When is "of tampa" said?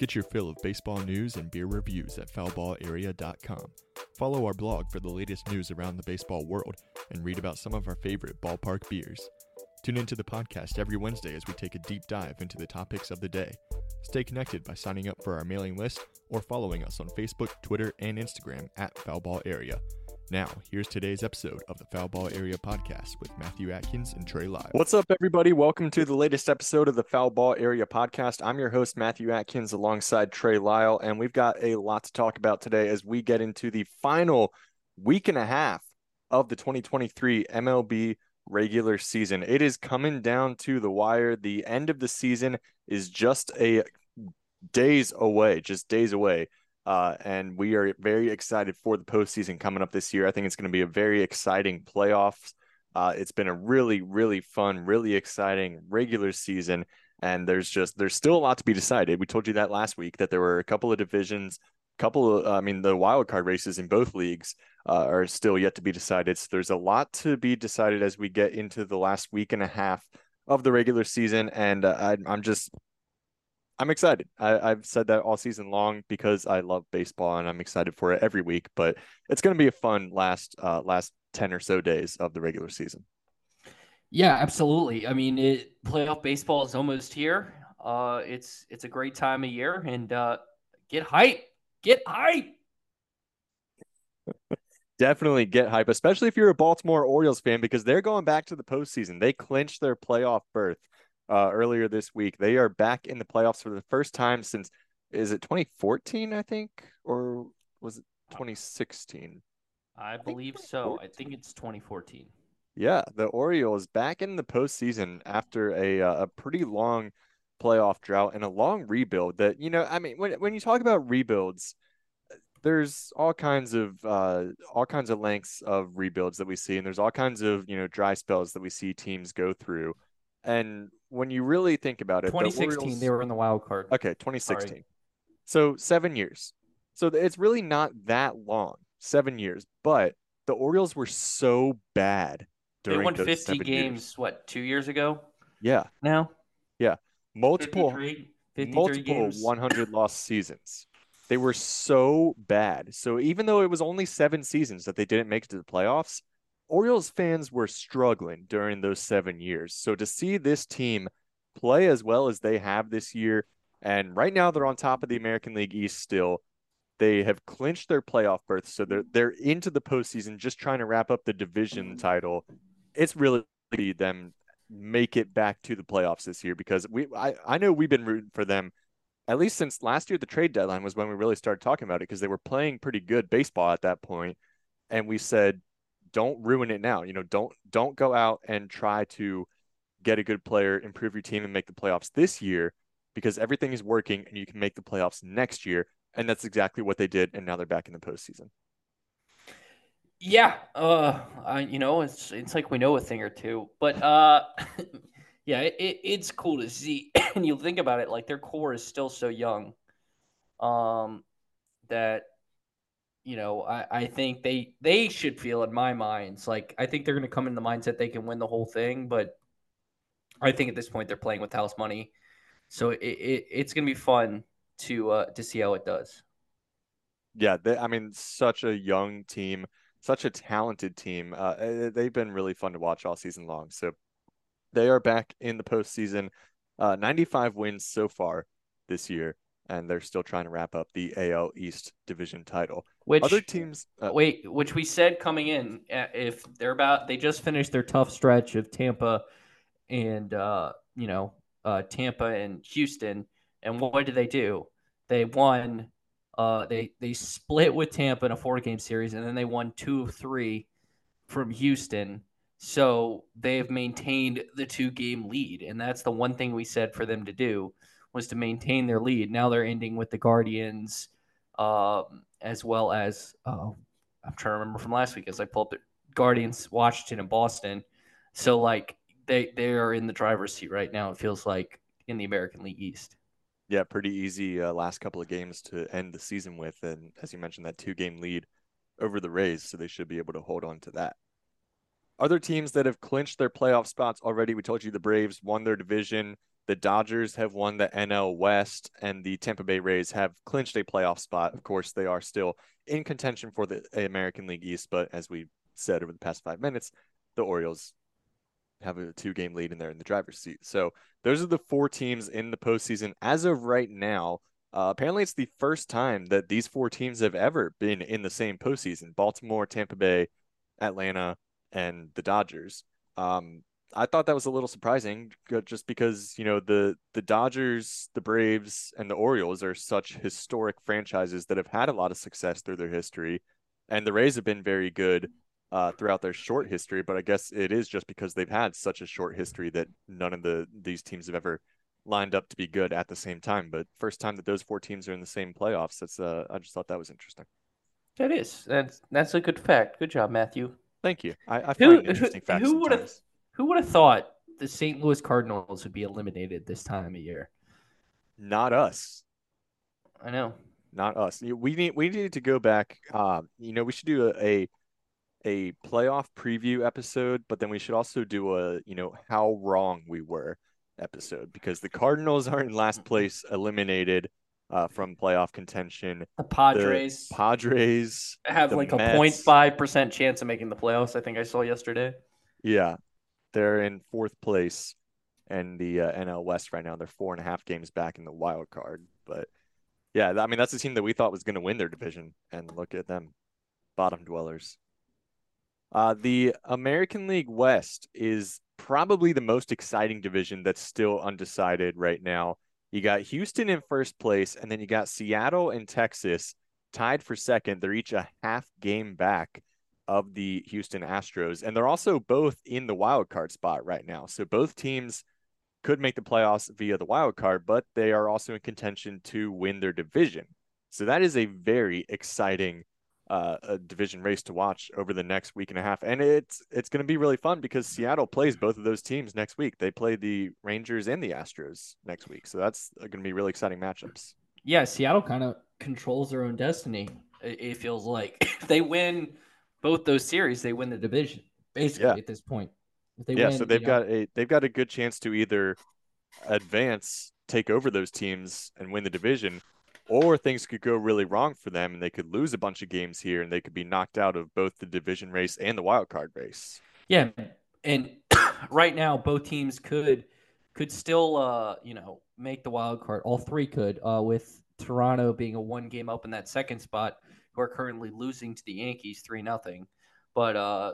248.54-249.22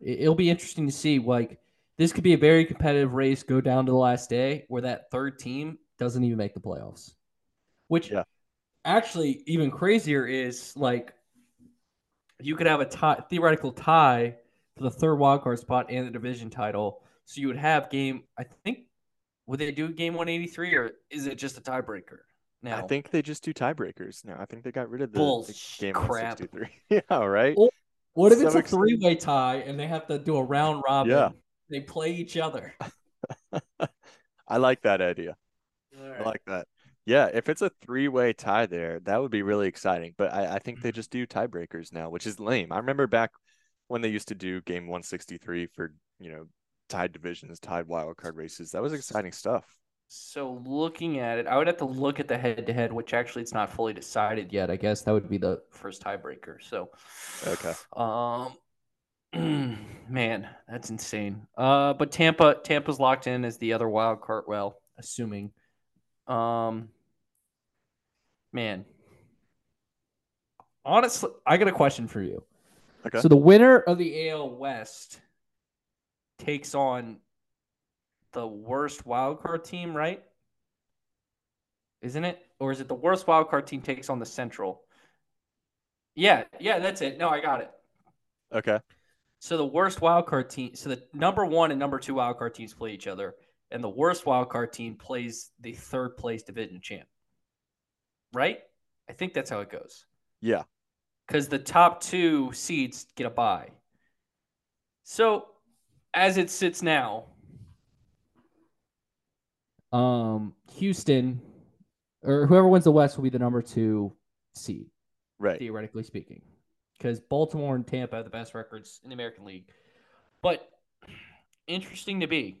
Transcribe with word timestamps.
it'll 0.00 0.34
be 0.34 0.50
interesting 0.50 0.86
to 0.86 0.92
see 0.92 1.18
like 1.18 1.58
this 1.98 2.12
could 2.12 2.24
be 2.24 2.34
a 2.34 2.38
very 2.38 2.64
competitive 2.64 3.14
race 3.14 3.42
go 3.42 3.60
down 3.60 3.86
to 3.86 3.92
the 3.92 3.98
last 3.98 4.28
day 4.28 4.64
where 4.68 4.82
that 4.82 5.10
third 5.10 5.38
team 5.38 5.78
doesn't 5.98 6.22
even 6.24 6.36
make 6.36 6.54
the 6.54 6.60
playoffs. 6.60 7.12
Which 7.88 8.10
yeah. 8.10 8.24
actually 8.84 9.42
even 9.46 9.70
crazier 9.70 10.26
is 10.26 10.76
like 10.76 11.14
you 12.40 12.54
could 12.56 12.66
have 12.66 12.80
a 12.80 12.84
tie, 12.84 13.22
theoretical 13.30 13.72
tie 13.72 14.36
for 14.76 14.82
the 14.82 14.90
third 14.90 15.18
wildcard 15.18 15.58
spot 15.58 15.86
and 15.88 16.06
the 16.06 16.10
division 16.10 16.50
title. 16.50 17.02
So 17.24 17.40
you 17.40 17.46
would 17.48 17.56
have 17.56 17.90
game. 17.90 18.24
I 18.38 18.44
think 18.64 18.80
would 19.46 19.58
they 19.58 19.72
do 19.72 19.88
game 19.88 20.14
183 20.14 20.74
or 20.74 20.92
is 21.10 21.26
it 21.26 21.38
just 21.38 21.56
a 21.58 21.60
tiebreaker? 21.60 22.18
Now 22.62 22.78
I 22.78 22.82
think 22.82 23.10
they 23.10 23.22
just 23.22 23.44
do 23.44 23.52
tiebreakers 23.52 24.24
now. 24.24 24.36
I 24.38 24.46
think 24.46 24.64
they 24.64 24.72
got 24.72 24.88
rid 24.88 25.02
of 25.02 25.12
the, 25.12 25.18
the 25.18 25.60
game 25.78 25.94
crap. 25.94 26.40
163. 26.40 26.68
yeah, 27.10 27.18
right. 27.18 27.56
what 28.14 28.32
if 28.32 28.38
so 28.38 28.46
it's 28.46 28.54
a 28.54 28.62
three 28.62 28.98
way 29.00 29.14
tie 29.14 29.56
and 29.56 29.78
they 29.78 29.86
have 29.86 30.06
to 30.08 30.18
do 30.18 30.36
a 30.36 30.42
round 30.42 30.82
robin? 30.86 31.12
Yeah. 31.12 31.30
They 31.70 31.80
play 31.80 32.12
each 32.12 32.36
other. 32.36 32.74
I 34.48 34.56
like 34.58 34.82
that 34.82 35.00
idea. 35.00 35.36
Right. 35.98 36.20
I 36.20 36.24
like 36.24 36.42
that. 36.46 36.66
Yeah, 37.04 37.28
if 37.32 37.48
it's 37.48 37.62
a 37.62 37.70
three 37.82 38.08
way 38.08 38.32
tie 38.32 38.66
there, 38.66 39.00
that 39.00 39.20
would 39.20 39.30
be 39.30 39.42
really 39.42 39.68
exciting. 39.68 40.14
But 40.16 40.32
I, 40.32 40.56
I 40.56 40.58
think 40.58 40.80
they 40.80 40.90
mm-hmm. 40.90 40.96
just 40.96 41.10
do 41.10 41.26
tiebreakers 41.26 41.92
now, 41.92 42.10
which 42.10 42.26
is 42.26 42.40
lame. 42.40 42.72
I 42.72 42.78
remember 42.78 43.06
back 43.06 43.30
when 43.88 44.02
they 44.02 44.08
used 44.08 44.28
to 44.28 44.34
do 44.34 44.60
game 44.62 44.88
163 44.88 45.68
for, 45.74 45.94
you 46.18 46.32
know, 46.32 46.46
tied 46.88 47.12
divisions, 47.12 47.60
tied 47.60 47.86
wild 47.86 48.16
card 48.16 48.36
races. 48.36 48.72
That 48.72 48.82
was 48.82 48.92
exciting 48.92 49.32
stuff. 49.32 49.64
So 50.08 50.62
looking 50.64 51.18
at 51.18 51.38
it, 51.38 51.46
I 51.46 51.56
would 51.56 51.66
have 51.66 51.78
to 51.78 51.84
look 51.84 52.20
at 52.20 52.28
the 52.28 52.38
head 52.38 52.66
to 52.66 52.72
head, 52.72 52.92
which 52.92 53.12
actually 53.12 53.42
it's 53.42 53.54
not 53.54 53.72
fully 53.72 53.92
decided 53.92 54.52
yet. 54.52 54.70
I 54.70 54.76
guess 54.76 55.02
that 55.02 55.12
would 55.12 55.28
be 55.28 55.38
the 55.38 55.62
first 55.70 56.02
tiebreaker. 56.02 56.58
So 56.60 56.90
Okay. 57.46 57.74
Um 57.96 58.56
man, 60.08 60.48
that's 60.68 60.90
insane. 60.90 61.46
Uh 61.56 61.94
but 61.94 62.12
Tampa 62.12 62.56
Tampa's 62.62 63.00
locked 63.00 63.26
in 63.26 63.44
as 63.44 63.58
the 63.58 63.72
other 63.72 63.88
wild 63.88 64.20
card 64.20 64.44
well, 64.46 64.80
assuming. 64.96 65.50
Um 66.28 66.90
man. 68.52 68.84
Honestly, 70.84 71.30
I 71.44 71.56
got 71.56 71.66
a 71.66 71.72
question 71.72 72.06
for 72.06 72.22
you. 72.22 72.44
Okay. 73.04 73.20
So 73.20 73.26
the 73.28 73.36
winner 73.36 73.78
of 73.78 73.98
the 73.98 74.30
AL 74.30 74.50
West 74.50 75.20
takes 76.38 76.76
on 76.76 77.18
the 78.36 78.46
worst 78.46 79.04
wildcard 79.04 79.64
team, 79.64 79.96
right? 79.96 80.22
Isn't 82.02 82.24
it? 82.24 82.38
Or 82.60 82.70
is 82.70 82.80
it 82.80 82.86
the 82.86 82.94
worst 82.94 83.26
wildcard 83.26 83.66
team 83.66 83.80
takes 83.80 84.08
on 84.08 84.20
the 84.20 84.26
Central? 84.26 84.82
Yeah, 86.14 86.44
yeah, 86.60 86.78
that's 86.78 87.00
it. 87.00 87.18
No, 87.18 87.28
I 87.28 87.40
got 87.40 87.62
it. 87.62 87.70
Okay. 88.54 88.78
So 89.40 89.56
the 89.56 89.66
worst 89.66 90.00
wildcard 90.00 90.48
team, 90.50 90.76
so 90.76 90.90
the 90.90 91.02
number 91.12 91.44
one 91.44 91.72
and 91.72 91.80
number 91.80 91.98
two 91.98 92.14
wildcard 92.14 92.54
teams 92.54 92.72
play 92.72 92.92
each 92.92 93.08
other, 93.08 93.34
and 93.72 93.82
the 93.82 93.88
worst 93.88 94.24
wildcard 94.24 94.70
team 94.70 94.94
plays 94.94 95.50
the 95.60 95.72
third 95.72 96.16
place 96.16 96.44
division 96.44 96.80
champ 96.80 97.08
right? 98.36 98.58
I 99.08 99.12
think 99.12 99.34
that's 99.34 99.50
how 99.50 99.60
it 99.60 99.70
goes. 99.70 100.04
Yeah. 100.40 100.62
Because 101.26 101.48
the 101.48 101.58
top 101.58 102.00
two 102.02 102.52
seeds 102.52 103.06
get 103.16 103.26
a 103.26 103.30
bye. 103.30 103.70
So 105.04 105.46
as 106.14 106.36
it 106.36 106.50
sits 106.50 106.82
now, 106.82 107.24
um, 109.92 110.54
Houston 110.74 111.40
or 112.22 112.46
whoever 112.46 112.68
wins 112.68 112.84
the 112.84 112.92
West 112.92 113.16
will 113.16 113.24
be 113.24 113.30
the 113.30 113.38
number 113.38 113.62
two 113.62 114.12
seed, 114.54 114.86
right? 115.38 115.58
Theoretically 115.58 116.02
speaking, 116.02 116.42
because 116.98 117.20
Baltimore 117.20 117.74
and 117.74 117.86
Tampa 117.86 118.16
have 118.16 118.24
the 118.24 118.30
best 118.30 118.54
records 118.54 119.00
in 119.02 119.10
the 119.10 119.14
American 119.14 119.44
League. 119.44 119.68
But 120.42 120.68
interesting 121.66 122.20
to 122.20 122.26
be 122.26 122.58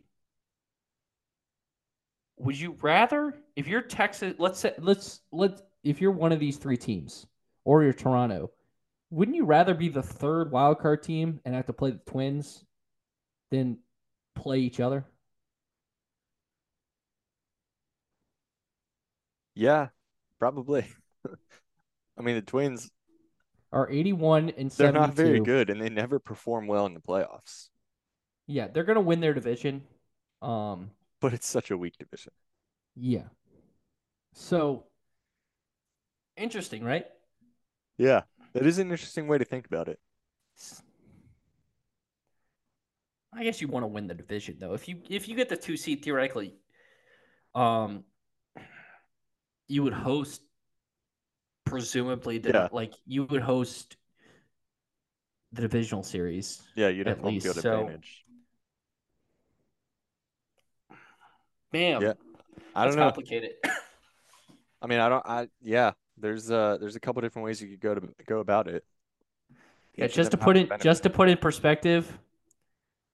would 2.38 2.58
you 2.58 2.76
rather 2.82 3.34
if 3.54 3.66
you're 3.66 3.82
Texas? 3.82 4.34
Let's 4.38 4.58
say 4.58 4.74
let's 4.78 5.20
let 5.32 5.60
if 5.82 6.00
you're 6.00 6.12
one 6.12 6.32
of 6.32 6.40
these 6.40 6.56
three 6.56 6.76
teams 6.76 7.26
or 7.64 7.82
you're 7.82 7.92
Toronto, 7.92 8.50
wouldn't 9.10 9.36
you 9.36 9.44
rather 9.44 9.74
be 9.74 9.88
the 9.88 10.02
third 10.02 10.50
wild 10.50 10.78
card 10.78 11.02
team 11.02 11.40
and 11.44 11.54
have 11.54 11.66
to 11.66 11.72
play 11.72 11.92
the 11.92 12.00
Twins 12.10 12.64
than 13.50 13.78
play 14.34 14.58
each 14.58 14.80
other? 14.80 15.04
Yeah, 19.56 19.88
probably. 20.38 20.86
I 22.18 22.22
mean, 22.22 22.36
the 22.36 22.42
Twins 22.42 22.90
are 23.72 23.90
81 23.90 24.50
and 24.50 24.70
72. 24.70 24.76
They're 24.76 24.92
not 24.92 25.14
very 25.14 25.40
good 25.40 25.70
and 25.70 25.80
they 25.80 25.88
never 25.88 26.18
perform 26.18 26.66
well 26.66 26.86
in 26.86 26.94
the 26.94 27.00
playoffs. 27.00 27.68
Yeah, 28.46 28.68
they're 28.68 28.84
going 28.84 28.96
to 28.96 29.00
win 29.00 29.20
their 29.20 29.34
division. 29.34 29.82
Um 30.42 30.90
but 31.20 31.32
it's 31.32 31.48
such 31.48 31.70
a 31.70 31.76
weak 31.76 31.96
division. 31.98 32.32
Yeah. 32.94 33.24
So 34.34 34.84
interesting, 36.36 36.84
right? 36.84 37.06
Yeah. 37.98 38.22
That 38.52 38.66
is 38.66 38.78
an 38.78 38.90
interesting 38.90 39.26
way 39.26 39.38
to 39.38 39.44
think 39.44 39.66
about 39.66 39.88
it. 39.88 39.98
I 43.32 43.44
guess 43.44 43.60
you 43.60 43.68
want 43.68 43.82
to 43.82 43.88
win 43.88 44.06
the 44.06 44.14
division 44.14 44.56
though. 44.58 44.74
If 44.74 44.88
you 44.88 45.00
if 45.08 45.28
you 45.28 45.36
get 45.36 45.48
the 45.48 45.56
two 45.56 45.76
seed 45.76 46.02
theoretically, 46.02 46.54
um, 47.54 48.04
you 49.68 49.82
would 49.82 49.92
host 49.92 50.42
presumably 51.64 52.38
the, 52.38 52.50
yeah. 52.50 52.68
like 52.72 52.94
you 53.06 53.24
would 53.24 53.42
host 53.42 53.96
the 55.52 55.62
divisional 55.62 56.02
series. 56.02 56.62
Yeah, 56.74 56.88
you'd 56.88 57.06
have 57.06 57.18
home 57.18 57.34
least. 57.34 57.44
field 57.44 57.56
so, 57.56 57.80
advantage. 57.80 58.24
Man, 61.72 62.00
yeah, 62.00 62.12
I 62.74 62.86
don't 62.86 62.96
know. 62.96 63.02
Complicated. 63.02 63.52
I 64.82 64.86
mean, 64.86 65.00
I 65.00 65.08
don't. 65.08 65.26
I 65.26 65.48
yeah. 65.62 65.92
There's 66.18 66.50
uh 66.50 66.78
there's 66.80 66.96
a 66.96 67.00
couple 67.00 67.20
different 67.20 67.44
ways 67.44 67.60
you 67.60 67.68
could 67.68 67.80
go 67.80 67.94
to 67.94 68.08
go 68.26 68.38
about 68.38 68.68
it. 68.68 68.84
Yeah, 69.94 70.06
just 70.06 70.30
to 70.30 70.36
put 70.36 70.56
it 70.56 70.70
just 70.80 71.02
to 71.02 71.10
put 71.10 71.28
in 71.28 71.38
perspective, 71.38 72.06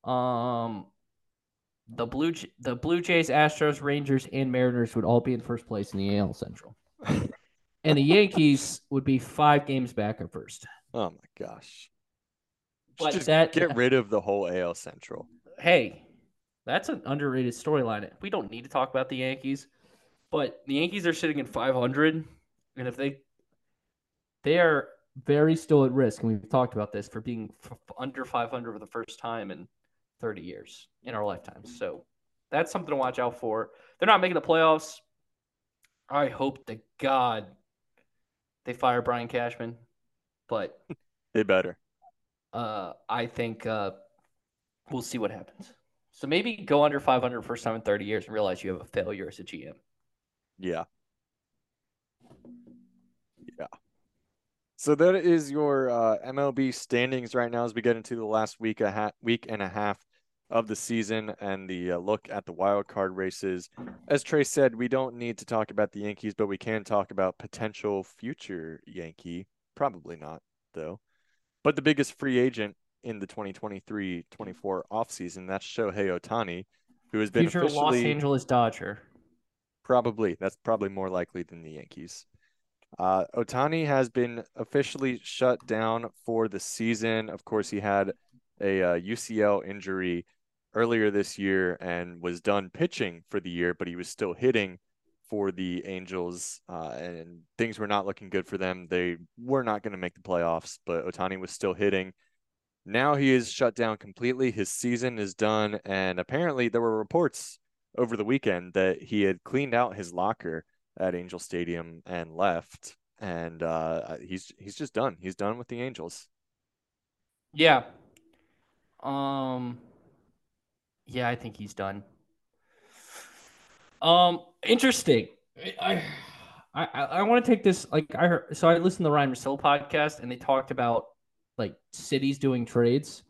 um, 0.05 0.87
the 1.97 2.07
blue 2.07 2.33
the 2.61 2.75
Blue 2.75 3.01
Jays, 3.01 3.29
Astros, 3.29 3.83
Rangers, 3.83 4.27
and 4.33 4.51
Mariners 4.51 4.95
would 4.95 5.05
all 5.05 5.21
be 5.21 5.35
in 5.35 5.41
first 5.41 5.67
place 5.67 5.93
in 5.93 5.99
the 5.99 6.19
AL 6.19 6.35
Central, 6.35 6.77
and 7.07 7.99
the 7.99 8.03
Yankees 8.03 8.81
would 8.91 9.05
be 9.05 9.19
five 9.19 9.67
games 9.67 9.93
back 9.93 10.21
at 10.21 10.31
first. 10.31 10.67
Oh 10.95 11.11
my 11.11 11.47
gosh! 11.47 11.91
But 12.99 13.13
just 13.13 13.27
that 13.27 13.53
get 13.53 13.77
rid 13.77 13.93
of 13.93 14.11
the 14.11 14.21
whole 14.21 14.49
AL 14.49 14.75
Central. 14.75 15.27
Hey, 15.59 16.07
that's 16.65 16.89
an 16.89 17.03
underrated 17.05 17.53
storyline. 17.53 18.11
We 18.21 18.31
don't 18.31 18.51
need 18.51 18.65
to 18.65 18.71
talk 18.71 18.91
about 18.91 19.09
the 19.09 19.17
Yankees, 19.17 19.69
but 20.31 20.63
the 20.67 20.75
Yankees 20.75 21.07
are 21.07 21.13
sitting 21.13 21.41
at 21.41 21.49
500, 21.49 22.25
and 22.77 22.89
if 22.89 22.97
they 22.97 23.19
they 24.45 24.59
are 24.59 24.89
very 25.27 25.57
still 25.57 25.85
at 25.85 25.93
risk, 25.93 26.23
and 26.23 26.33
we've 26.33 26.49
talked 26.49 26.75
about 26.75 26.91
this 26.91 27.07
for 27.07 27.21
being 27.21 27.53
f- 27.65 27.77
under 27.99 28.25
500 28.25 28.73
for 28.73 28.79
the 28.79 28.87
first 28.87 29.19
time 29.19 29.51
in 29.51 29.69
30 30.23 30.41
years 30.41 30.89
in 31.03 31.15
our 31.15 31.27
lifetimes. 31.27 31.79
So 31.79 32.05
that's 32.51 32.73
something 32.73 32.91
to 32.91 32.97
watch 32.97 33.19
out 33.19 33.39
for. 33.39 33.71
They're 33.99 34.07
not 34.07 34.23
making 34.23 34.37
the 34.37 34.41
playoffs. 34.41 34.95
I 36.09 36.29
hope 36.29 36.65
to 36.67 36.79
God 36.99 37.47
they 38.65 38.73
fire 38.73 39.03
Brian 39.03 39.29
Cashman, 39.29 39.77
but 40.49 40.79
they 41.35 41.43
better. 41.43 41.77
Uh, 42.53 42.93
I 43.09 43.27
think 43.27 43.67
uh, 43.67 43.91
we'll 44.91 45.03
see 45.03 45.19
what 45.19 45.31
happens. 45.31 45.73
So 46.13 46.27
maybe 46.27 46.57
go 46.57 46.85
under 46.85 47.01
500 47.01 47.43
first 47.43 47.65
time 47.65 47.75
in 47.75 47.81
30 47.83 48.05
years 48.05 48.25
and 48.27 48.35
realize 48.35 48.63
you 48.63 48.73
have 48.73 48.81
a 48.81 48.87
failure 48.87 49.29
as 49.29 49.39
a 49.39 49.45
GM. 49.45 49.73
Yeah. 50.59 50.85
Yeah. 53.59 53.67
So 54.77 54.95
that 54.95 55.15
is 55.15 55.51
your 55.51 55.91
uh, 55.91 56.19
MLB 56.27 56.75
standings 56.75 57.35
right 57.35 57.51
now 57.51 57.65
as 57.65 57.75
we 57.75 57.83
get 57.83 57.97
into 57.97 58.17
the 58.17 58.25
last 58.25 58.61
week 58.61 58.81
a 58.81 58.91
ha- 58.91 59.13
week 59.23 59.47
and 59.49 59.63
a 59.63 59.69
half 59.69 60.05
of 60.53 60.69
the 60.69 60.77
season 60.77 61.35
and 61.41 61.69
the 61.69 61.93
uh, 61.93 61.99
look 61.99 62.29
at 62.31 62.45
the 62.45 62.53
wild 62.53 62.87
card 62.87 63.17
races. 63.17 63.71
As 64.07 64.23
Trey 64.23 64.45
said, 64.45 64.75
we 64.77 64.87
don't 64.87 65.17
need 65.17 65.39
to 65.39 65.47
talk 65.47 65.71
about 65.71 65.93
the 65.93 66.01
Yankees, 66.01 66.35
but 66.35 66.47
we 66.47 66.59
can 66.59 66.85
talk 66.85 67.11
about 67.11 67.39
potential 67.39 68.05
future 68.05 68.81
Yankee. 68.87 69.47
Probably 69.75 70.15
not, 70.15 70.43
though. 70.75 71.01
But 71.65 71.75
the 71.75 71.83
biggest 71.83 72.19
free 72.19 72.39
agent 72.39 72.77
in 73.03 73.19
the 73.19 73.27
2023-24 73.27 74.25
offseason. 74.93 75.49
That's 75.49 75.67
Shohei 75.67 76.21
Ohtani, 76.21 76.67
who 77.13 77.21
has 77.21 77.31
been 77.31 77.49
future 77.49 77.67
Los 77.67 77.95
Angeles 77.95 78.45
Dodger. 78.45 78.99
Probably 79.85 80.37
that's 80.39 80.57
probably 80.63 80.91
more 80.91 81.09
likely 81.09 81.43
than 81.45 81.63
the 81.63 81.73
Yankees. 81.73 82.27
Uh, 82.99 83.25
Ohtani 83.35 83.87
has 83.87 84.11
been 84.11 84.45
officially 84.55 85.19
shut 85.25 85.67
down 85.67 86.11
for 86.27 86.47
the 86.47 86.61
season. 86.61 87.31
Of 87.31 87.43
course, 87.45 87.71
he 87.71 87.81
had 87.81 88.13
a 88.61 88.83
uh, 88.83 88.99
UCL 88.99 89.67
injury 89.67 90.27
earlier 90.75 91.11
this 91.11 91.39
year 91.39 91.77
and 91.81 92.21
was 92.23 92.41
done 92.41 92.71
pitching 92.71 93.23
for 93.31 93.41
the 93.41 93.51
year, 93.51 93.75
but 93.75 93.89
he 93.89 93.97
was 93.97 94.09
still 94.09 94.33
hitting 94.33 94.79
for 95.29 95.51
the 95.51 95.87
Angels, 95.87 96.61
uh, 96.69 96.95
and 96.99 97.41
things 97.57 97.79
were 97.79 97.87
not 97.87 98.05
looking 98.05 98.29
good 98.29 98.47
for 98.47 98.59
them. 98.59 98.87
They 98.91 99.17
were 99.39 99.63
not 99.63 99.83
going 99.83 99.93
to 99.93 99.99
make 99.99 100.15
the 100.15 100.21
playoffs, 100.21 100.79
but 100.85 101.07
Ohtani 101.07 101.41
was 101.41 101.51
still 101.51 101.73
hitting. 101.73 102.13
Now 102.85 103.15
he 103.15 103.31
is 103.31 103.51
shut 103.51 103.75
down 103.75 103.97
completely. 103.97 104.51
His 104.51 104.69
season 104.69 105.19
is 105.19 105.35
done. 105.35 105.79
And 105.85 106.19
apparently, 106.19 106.69
there 106.69 106.81
were 106.81 106.99
reports 106.99 107.59
over 107.97 108.17
the 108.17 108.25
weekend 108.25 108.75
that 108.75 109.01
he 109.01 109.23
had 109.23 109.43
cleaned 109.45 109.75
out 109.75 109.97
his 109.97 110.13
locker 110.13 110.65
at 110.99 111.15
Angel 111.15 111.39
Stadium 111.39 112.03
and 112.05 112.35
left. 112.35 112.97
And 113.19 113.63
uh, 113.63 114.17
he's 114.19 114.51
he's 114.59 114.75
just 114.75 114.93
done. 114.93 115.17
He's 115.21 115.37
done 115.37 115.57
with 115.57 115.69
the 115.69 115.81
Angels. 115.81 116.29
Yeah. 117.55 117.85
Um. 119.03 119.79
Yeah, 121.13 121.29
I 121.29 121.37
think 121.37 121.57
he's 121.57 121.75
done. 121.75 122.03
Um. 124.01 124.41
Interesting. 124.67 125.29
I 125.81 126.03
I 126.75 126.85
I 126.85 127.23
want 127.23 127.45
to 127.45 127.51
take 127.51 127.63
this 127.63 127.87
like 127.93 128.07
I 128.17 128.27
heard. 128.27 128.57
So 128.57 128.69
I 128.69 128.79
listened 128.79 128.99
to 128.99 129.05
the 129.05 129.11
Ryan 129.11 129.31
Russillo 129.31 129.61
podcast, 129.61 130.21
and 130.21 130.31
they 130.31 130.37
talked 130.37 130.71
about 130.71 131.05
like 131.59 131.77
cities 131.93 132.39
doing 132.39 132.65
trades, 132.65 133.23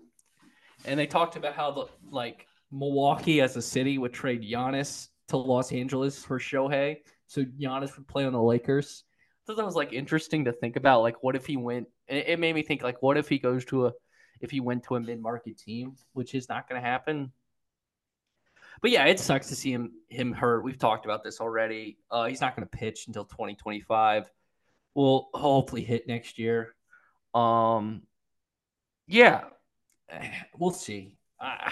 and 0.85 0.99
they 0.99 1.07
talked 1.07 1.37
about 1.37 1.55
how 1.55 1.73
the 1.73 1.87
like 2.11 2.47
Milwaukee 2.71 3.41
as 3.41 3.57
a 3.57 3.63
city 3.63 3.99
would 3.99 4.13
trade 4.13 4.43
Giannis 4.43 5.09
to 5.29 5.37
Los 5.37 5.73
Angeles 5.73 6.25
for 6.25 6.39
Shohei, 6.39 6.99
so 7.27 7.45
Giannis 7.45 7.97
would 7.97 8.07
play 8.07 8.25
on 8.25 8.33
the 8.33 8.43
Lakers. 8.43 9.05
Thought 9.47 9.57
that 9.57 9.67
was 9.67 9.75
like 9.75 9.93
interesting 9.93 10.45
to 10.45 10.53
think 10.53 10.77
about. 10.77 11.03
Like, 11.03 11.23
what 11.25 11.35
if 11.35 11.47
he 11.47 11.57
went? 11.57 11.89
It, 12.07 12.29
it 12.29 12.39
made 12.39 12.55
me 12.55 12.63
think 12.63 12.83
like, 12.83 13.03
what 13.03 13.19
if 13.19 13.29
he 13.29 13.39
goes 13.39 13.65
to 13.67 13.87
a, 13.89 13.93
if 14.41 14.53
he 14.53 14.61
went 14.61 14.85
to 14.85 14.95
a 14.95 15.01
mid 15.01 15.21
market 15.21 15.59
team, 15.59 15.97
which 16.13 16.35
is 16.35 16.49
not 16.49 16.69
going 16.69 16.81
to 16.81 16.87
happen. 16.87 17.33
But 18.83 18.91
yeah, 18.91 19.07
it 19.07 19.21
sucks 19.21 19.49
to 19.49 19.57
see 19.57 19.73
him 19.73 19.93
him 20.09 20.33
hurt. 20.33 20.65
We've 20.65 20.79
talked 20.79 21.05
about 21.05 21.23
this 21.23 21.41
already. 21.41 21.99
Uh, 22.11 22.27
he's 22.27 22.41
not 22.41 22.57
going 22.57 22.69
to 22.69 22.77
pitch 22.77 23.07
until 23.07 23.25
2025. 23.25 24.29
We'll 24.95 25.29
hopefully 25.33 25.83
hit 25.83 26.09
next 26.09 26.39
year. 26.39 26.75
Um, 27.33 28.03
yeah, 29.07 29.45
we'll 30.59 30.73
see. 30.73 31.17
Uh, 31.41 31.71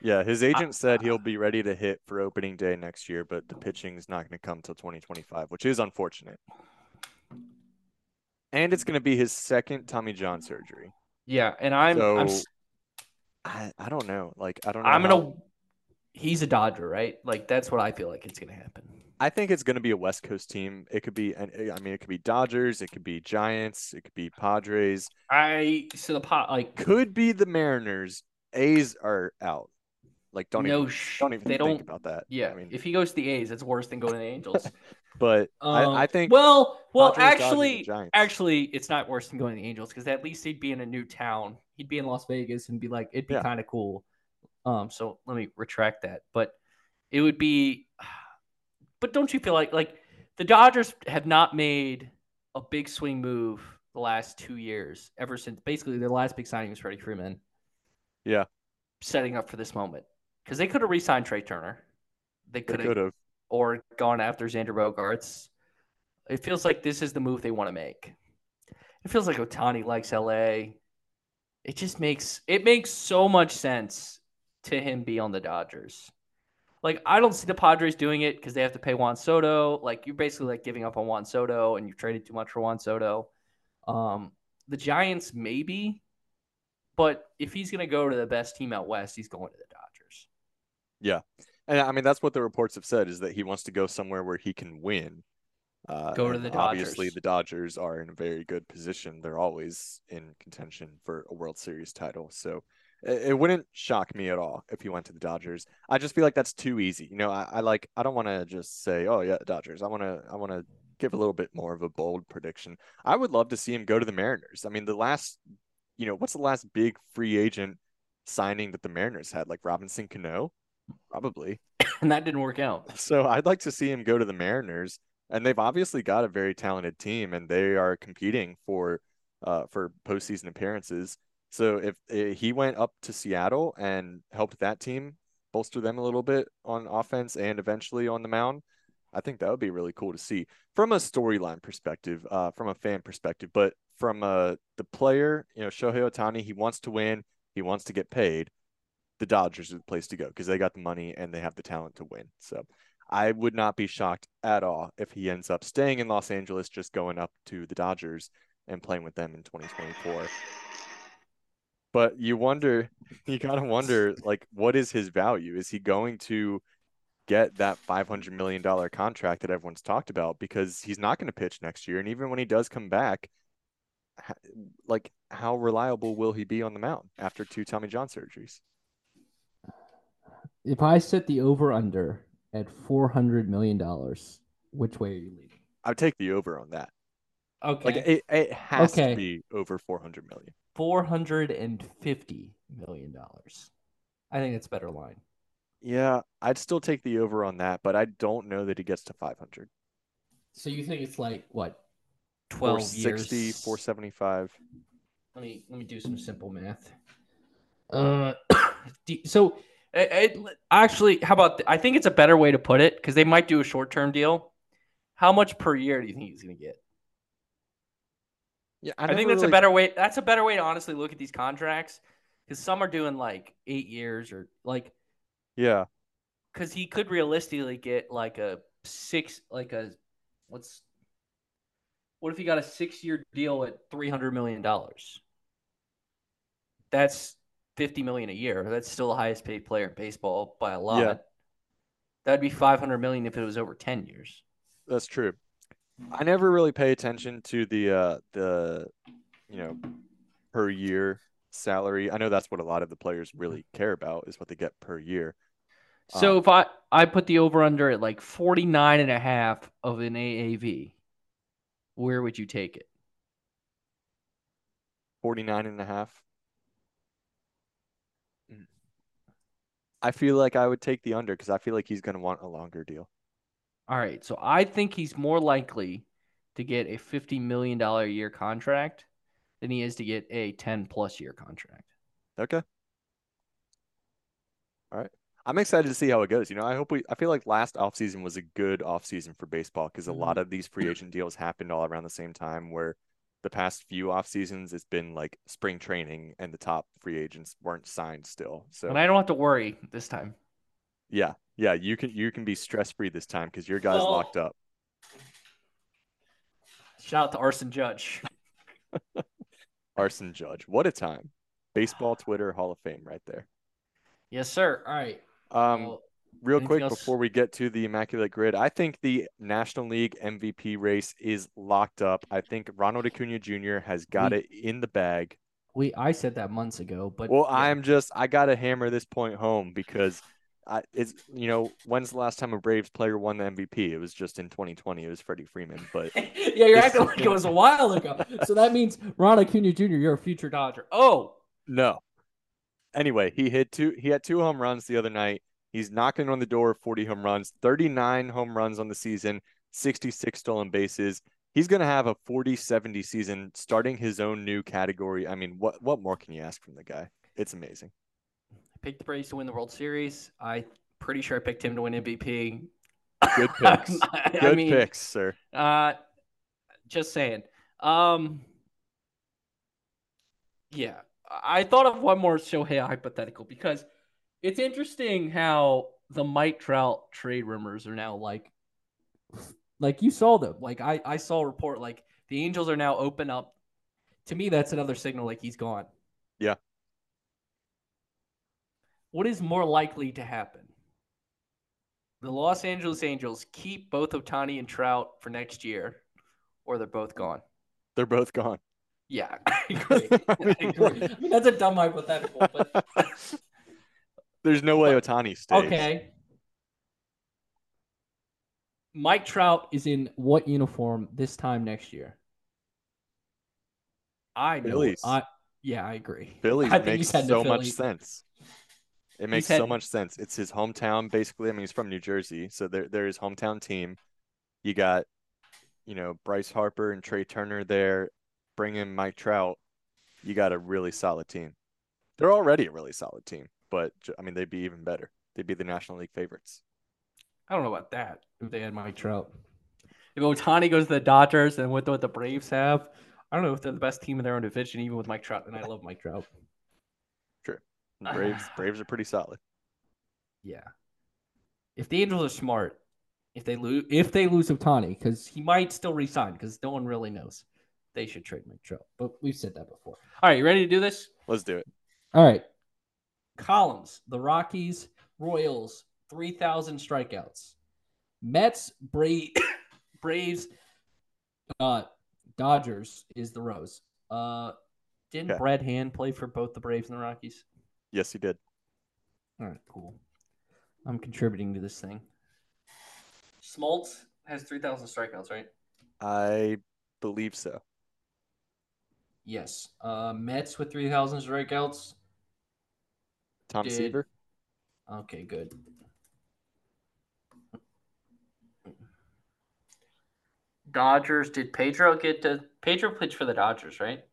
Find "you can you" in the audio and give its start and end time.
301.74-302.30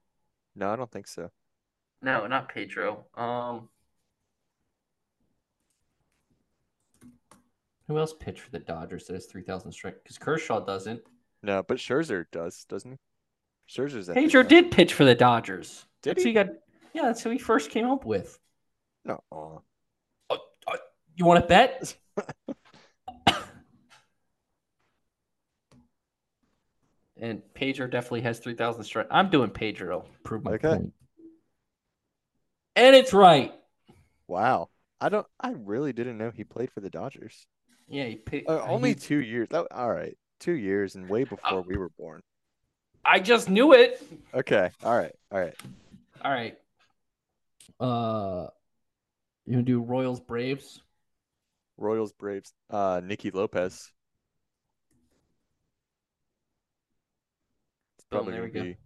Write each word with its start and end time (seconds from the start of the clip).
No, 0.56 0.70
I 0.70 0.76
don't 0.76 0.92
think 0.92 1.08
so. 1.08 1.32
No, 2.06 2.28
not 2.28 2.50
Pedro. 2.50 3.04
Um, 3.18 3.68
who 7.88 7.98
else 7.98 8.14
pitched 8.14 8.42
for 8.42 8.52
the 8.52 8.60
Dodgers 8.60 9.08
that 9.08 9.16
has 9.16 9.26
3,000 9.26 9.72
strike? 9.72 10.04
Because 10.04 10.20
Kershaw 10.20 10.64
doesn't. 10.64 11.02
No, 11.42 11.64
but 11.64 11.78
Scherzer 11.78 12.26
does, 12.32 12.64
doesn't 12.70 12.92
he? 12.92 12.98
Scherzer's 13.68 14.08
at 14.08 14.14
Pedro 14.14 14.44
did 14.44 14.70
pitch 14.70 14.94
for 14.94 15.04
the 15.04 15.16
Dodgers. 15.16 15.88
Did 16.04 16.12
That's 16.12 16.24
who 16.24 16.30
he? 16.30 16.34
got. 16.36 16.50
Yeah, 16.94 17.02
that's 17.08 17.24
who 17.24 17.32
he 17.32 17.40
first 17.40 17.72
came 17.72 17.88
up 17.88 18.06
with. 18.06 18.38
No. 19.04 19.20
aw. 19.32 19.58
You 21.16 21.26
want 21.26 21.42
to 21.42 21.48
bet? 21.48 21.96
and 27.18 27.42
Pedro 27.56 27.88
definitely 27.88 28.22
has 28.22 28.38
3,000 28.38 28.84
strike. 28.84 29.08
I'm 29.10 29.32
doing 29.32 29.50
Pedro. 29.50 30.06
Prove 30.24 30.44
my 30.44 30.52
Okay. 30.52 30.68
point. 30.68 30.94
And 32.76 32.96
it's 32.96 33.14
right. 33.14 33.54
Wow. 34.28 34.70
I 35.00 35.10
don't. 35.10 35.28
I 35.40 35.52
really 35.52 35.94
didn't 35.94 36.18
know 36.18 36.32
he 36.32 36.44
played 36.44 36.72
for 36.72 36.80
the 36.82 36.90
Dodgers. 36.90 37.48
Yeah, 37.88 38.06
he 38.06 38.16
pi- 38.16 38.44
Uh, 38.48 38.66
only 38.68 38.90
he- 38.90 38.96
two 38.96 39.22
years. 39.22 39.48
That, 39.50 39.68
all 39.72 39.92
right, 39.92 40.18
two 40.40 40.54
years 40.54 40.96
and 40.96 41.08
way 41.10 41.22
Oh. 41.24 41.26
before 41.36 41.62
we 41.62 41.78
were 41.78 41.90
born. 41.90 42.22
I 43.04 43.20
just 43.20 43.50
knew 43.50 43.74
it. 43.74 44.02
Okay. 44.34 44.72
All 44.84 44.98
right. 44.98 45.14
All 45.32 45.40
right. 45.40 45.56
All 46.24 46.32
right. 46.32 46.58
Uh, 47.80 48.48
You 49.46 49.52
gonna 49.54 49.64
do 49.64 49.82
Royals 49.82 50.20
Braves? 50.20 50.82
Royals, 51.78 52.14
Braves. 52.14 52.52
Uh, 52.70 53.00
Nicky 53.04 53.30
Lopez. 53.30 53.92
It's 57.98 58.06
probably 58.10 58.34
gonna 58.34 58.50
go. 58.50 58.64
be 58.64 58.78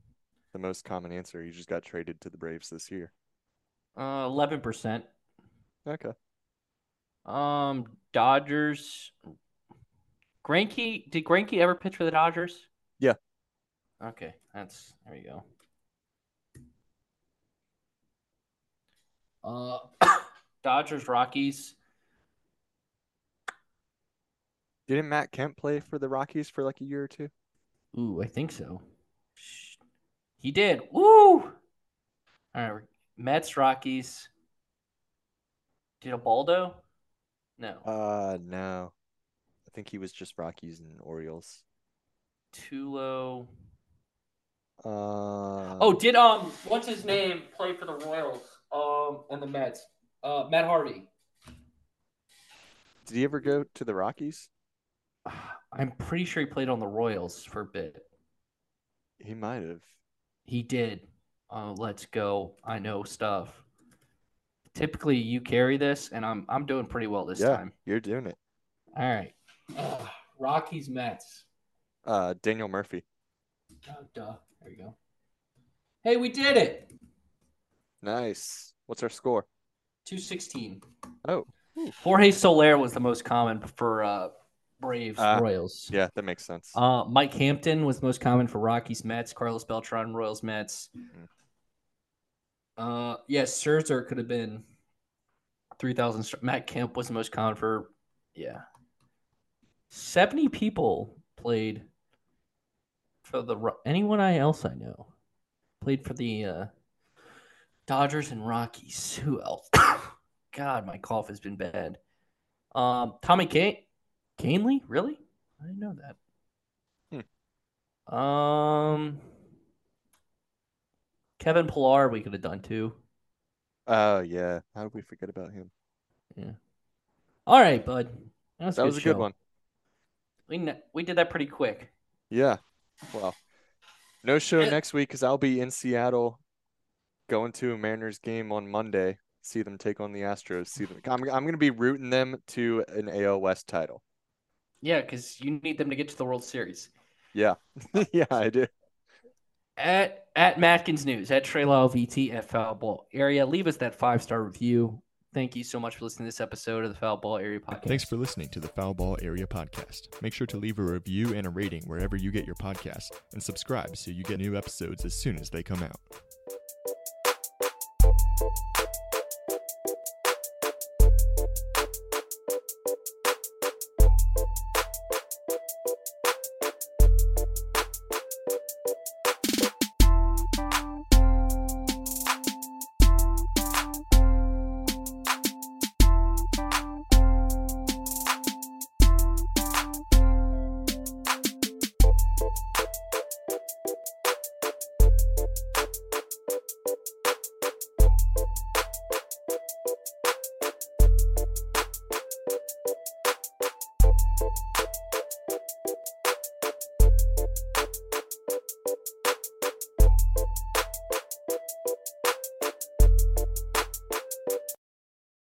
the 0.54 0.60
most 0.60 0.84
common 0.84 1.12
answer. 1.14 1.42
He 1.44 1.52
just 1.52 1.70
got 1.70 1.84
traded 1.84 2.20
to 2.22 2.30
the 2.30 2.38
Braves 2.38 2.70
this 2.70 2.92
year. 2.92 3.14
Uh, 4.00 4.26
eleven 4.26 4.62
percent. 4.62 5.04
Okay. 5.86 6.12
Um, 7.26 7.86
Dodgers. 8.14 9.12
Greinke, 10.48 11.12
did 11.12 11.26
Greinke 11.26 11.60
ever 11.60 11.76
pitch 11.76 11.98
for 11.98 12.06
the 12.06 12.12
Dodgers? 12.12 12.58
Yeah. 12.98 13.14
Okay, 14.04 14.34
that's 14.54 14.94
there 15.06 15.16
you 15.16 15.42
go. 19.44 19.84
Uh, 20.02 20.08
Dodgers 20.64 21.08
Rockies. 21.08 21.76
Didn't 24.88 25.10
Matt 25.10 25.32
Kemp 25.32 25.58
play 25.58 25.82
for 25.82 26.00
the 26.00 26.08
Rockies 26.08 26.50
for 26.50 26.64
like 26.64 26.82
a 26.82 26.86
year 26.86 27.04
or 27.04 27.08
two? 27.08 27.30
Ooh, 27.98 28.22
I 28.24 28.26
think 28.26 28.52
so. 28.52 28.82
He 30.40 30.52
did. 30.52 30.82
Woo! 30.92 31.42
All 31.44 31.54
right, 32.56 32.84
Mets 33.20 33.58
Rockies. 33.58 34.30
Did 36.02 36.14
Ubaldo? 36.14 36.76
No. 37.58 37.78
Uh, 37.86 38.38
no. 38.42 38.94
I 39.68 39.72
think 39.76 39.90
he 39.90 39.98
was 39.98 40.14
just 40.14 40.38
Rockies 40.38 40.80
and 40.80 41.00
Orioles. 41.02 41.64
Tulo. 42.56 43.48
Uh, 44.84 45.76
Oh, 45.82 45.94
did 46.00 46.16
um 46.16 46.52
what's 46.66 46.88
his 46.88 47.04
name 47.04 47.42
play 47.56 47.76
for 47.76 47.86
the 47.86 47.96
Royals 47.96 48.42
um 48.72 49.24
and 49.30 49.42
the 49.42 49.46
Mets? 49.48 49.86
Uh 50.24 50.46
Matt 50.50 50.64
Harvey. 50.66 51.10
did 53.06 53.18
he 53.18 53.24
ever 53.26 53.42
go 53.42 53.66
to 53.76 53.84
the 53.84 53.94
Rockies? 53.94 54.48
I'm 55.74 55.92
pretty 55.92 56.24
sure 56.24 56.40
he 56.42 56.48
played 56.48 56.70
on 56.70 56.80
the 56.80 56.88
Royals 56.88 57.44
for 57.44 57.62
a 57.62 57.66
bit. 57.66 58.02
He 59.20 59.34
might 59.34 59.64
have. 59.64 59.82
He 60.46 60.64
did. 60.64 61.02
Uh 61.52 61.74
let's 61.74 62.06
go. 62.06 62.56
I 62.64 62.80
know 62.80 63.04
stuff. 63.04 63.50
Typically 64.76 65.18
you 65.18 65.42
carry 65.42 65.78
this 65.78 66.10
and 66.10 66.26
I'm 66.26 66.46
I'm 66.48 66.66
doing 66.66 66.86
pretty 66.86 67.08
well 67.08 67.26
this 67.26 67.40
Yeah. 67.40 67.58
time. 67.58 67.74
You're 67.86 68.00
doing 68.00 68.28
it. 68.28 68.38
All 68.98 69.08
right. 69.08 69.34
Ugh, 69.78 70.08
Rockies 70.40 70.90
Mets. 70.90 71.44
Uh, 72.06 72.34
Daniel 72.42 72.68
Murphy. 72.68 73.04
Oh, 73.90 73.94
duh. 74.14 74.34
There 74.62 74.72
you 74.72 74.78
go. 74.78 74.96
Hey, 76.04 76.18
we 76.18 76.30
did 76.30 76.56
it. 76.58 76.92
Nice. 78.02 78.74
What's 78.88 79.04
our 79.04 79.10
score? 79.10 79.46
216. 80.06 80.82
Oh, 81.28 81.46
Jorge 82.02 82.32
Soler 82.32 82.78
was 82.78 82.94
the 82.94 83.00
most 83.00 83.26
common 83.26 83.60
for 83.62 84.04
uh 84.04 84.30
Braves 84.80 85.20
Ah. 85.20 85.40
Royals. 85.40 85.90
yeah, 85.92 86.08
that 86.16 86.24
makes 86.24 86.46
sense. 86.46 86.72
Uh, 86.74 87.04
Mike 87.04 87.34
Hampton 87.34 87.86
was 87.86 88.02
most 88.02 88.22
common 88.22 88.48
for 88.48 88.60
Rockies 88.60 89.04
Mets. 89.04 89.34
Carlos 89.34 89.66
Beltran 89.66 90.14
Royals 90.14 90.42
Mets. 90.42 90.90
Mhm. 90.98 91.28
Uh, 92.80 93.18
yes, 93.28 93.62
Scherzer 93.62 94.08
could 94.08 94.18
have 94.18 94.28
been 94.28 94.64
three 95.78 95.94
thousand. 95.94 96.28
Matt 96.42 96.66
Kemp 96.66 96.96
was 96.96 97.08
the 97.08 97.14
most 97.14 97.32
common 97.32 97.56
for. 97.56 97.92
Yeah. 98.34 98.62
70 99.92 100.50
people 100.50 101.18
played 101.36 101.82
for 103.24 103.42
the 103.42 103.58
anyone 103.86 104.20
I 104.20 104.38
else 104.38 104.64
I 104.64 104.76
know 104.76 105.08
played 105.82 106.06
for 106.06 106.14
the 106.14 106.46
uh, 106.46 106.66
Dodgers 107.88 108.32
and 108.32 108.46
Rockies. 108.48 109.16
Who 109.24 109.42
else? 109.42 109.70
God, 110.56 110.86
my 110.86 110.98
cough 110.98 111.30
has 111.30 111.40
been 111.40 111.56
bad. 111.56 111.98
Um, 112.76 113.16
Tommy 113.22 113.48
Kahnle, 113.48 113.80
Kahnle, 114.40 114.82
really? 114.88 115.20
I 115.62 115.66
didn't 115.66 115.80
know 115.80 115.96
that. 116.02 116.16
Um, 118.16 119.20
Kevin 121.40 121.68
Pillar, 121.68 122.10
we 122.10 122.22
could 122.22 122.34
have 122.34 122.42
done 122.42 122.62
too. 122.62 122.94
Oh 123.88 124.20
yeah. 124.20 124.60
How 124.76 124.84
did 124.84 124.94
we 124.94 125.02
forget 125.02 125.30
about 125.30 125.52
him? 125.52 125.72
Yeah. 126.36 126.52
All 127.48 127.60
right, 127.60 127.84
bud. 127.84 128.10
That 128.60 128.68
was, 128.68 128.76
That 128.76 128.86
was 128.86 128.98
a 128.98 129.02
good 129.02 129.18
one. 129.18 129.34
We 130.48 130.72
we 130.94 131.04
did 131.04 131.18
that 131.18 131.30
pretty 131.30 131.48
quick. 131.48 131.92
Yeah. 132.30 132.58
Well, 133.14 133.34
no 134.24 134.38
show 134.40 134.64
next 134.64 134.94
week 134.94 135.10
because 135.10 135.24
I'll 135.24 135.38
be 135.38 135.62
in 135.62 135.72
Seattle 135.72 136.40
going 137.30 137.52
to 137.54 137.74
a 137.74 137.78
Mariners 137.78 138.20
game 138.20 138.52
on 138.52 138.70
Monday. 138.70 139.18
See 139.42 139.62
them 139.62 139.78
take 139.78 140.02
on 140.02 140.12
the 140.12 140.22
Astros. 140.22 140.68
See 140.68 140.86
them. 140.86 141.00
I'm, 141.06 141.24
I'm 141.24 141.44
going 141.44 141.54
to 141.54 141.58
be 141.58 141.70
rooting 141.70 142.10
them 142.10 142.42
to 142.48 142.84
an 142.90 143.10
AL 143.10 143.40
West 143.40 143.68
title. 143.68 144.04
Yeah, 144.82 145.02
because 145.02 145.40
you 145.40 145.60
need 145.64 145.78
them 145.78 145.90
to 145.90 145.96
get 145.96 146.10
to 146.10 146.18
the 146.18 146.26
World 146.26 146.44
Series. 146.44 146.90
Yeah. 147.34 147.56
yeah, 148.14 148.26
I 148.30 148.50
do. 148.50 148.68
At 149.80 150.26
at 150.36 150.58
Matkins 150.58 151.06
News, 151.06 151.32
at 151.32 151.44
Trey 151.44 151.66
Lyle 151.66 151.90
VT, 151.90 152.34
at 152.34 152.46
Foul 152.46 152.76
Ball 152.76 153.06
Area. 153.14 153.46
Leave 153.46 153.66
us 153.68 153.78
that 153.78 153.96
five 153.96 154.22
star 154.22 154.44
review. 154.44 155.02
Thank 155.34 155.56
you 155.56 155.64
so 155.64 155.80
much 155.80 155.98
for 155.98 156.06
listening 156.06 156.26
to 156.26 156.28
this 156.28 156.42
episode 156.42 156.84
of 156.84 156.92
the 156.92 156.98
Foul 156.98 157.18
Ball 157.18 157.38
Area 157.38 157.60
Podcast. 157.60 157.88
Thanks 157.88 158.04
for 158.04 158.18
listening 158.18 158.50
to 158.50 158.60
the 158.60 158.68
Foul 158.68 158.94
Ball 158.94 159.18
Area 159.22 159.46
Podcast. 159.46 160.22
Make 160.22 160.34
sure 160.34 160.48
to 160.48 160.58
leave 160.58 160.80
a 160.80 160.84
review 160.84 161.36
and 161.36 161.46
a 161.46 161.50
rating 161.50 161.84
wherever 161.84 162.16
you 162.16 162.32
get 162.32 162.46
your 162.46 162.56
podcast 162.56 163.12
and 163.34 163.42
subscribe 163.42 163.96
so 163.96 164.12
you 164.12 164.24
get 164.24 164.40
new 164.40 164.58
episodes 164.58 165.06
as 165.06 165.14
soon 165.14 165.38
as 165.38 165.50
they 165.50 165.62
come 165.62 165.84
out. 165.84 166.00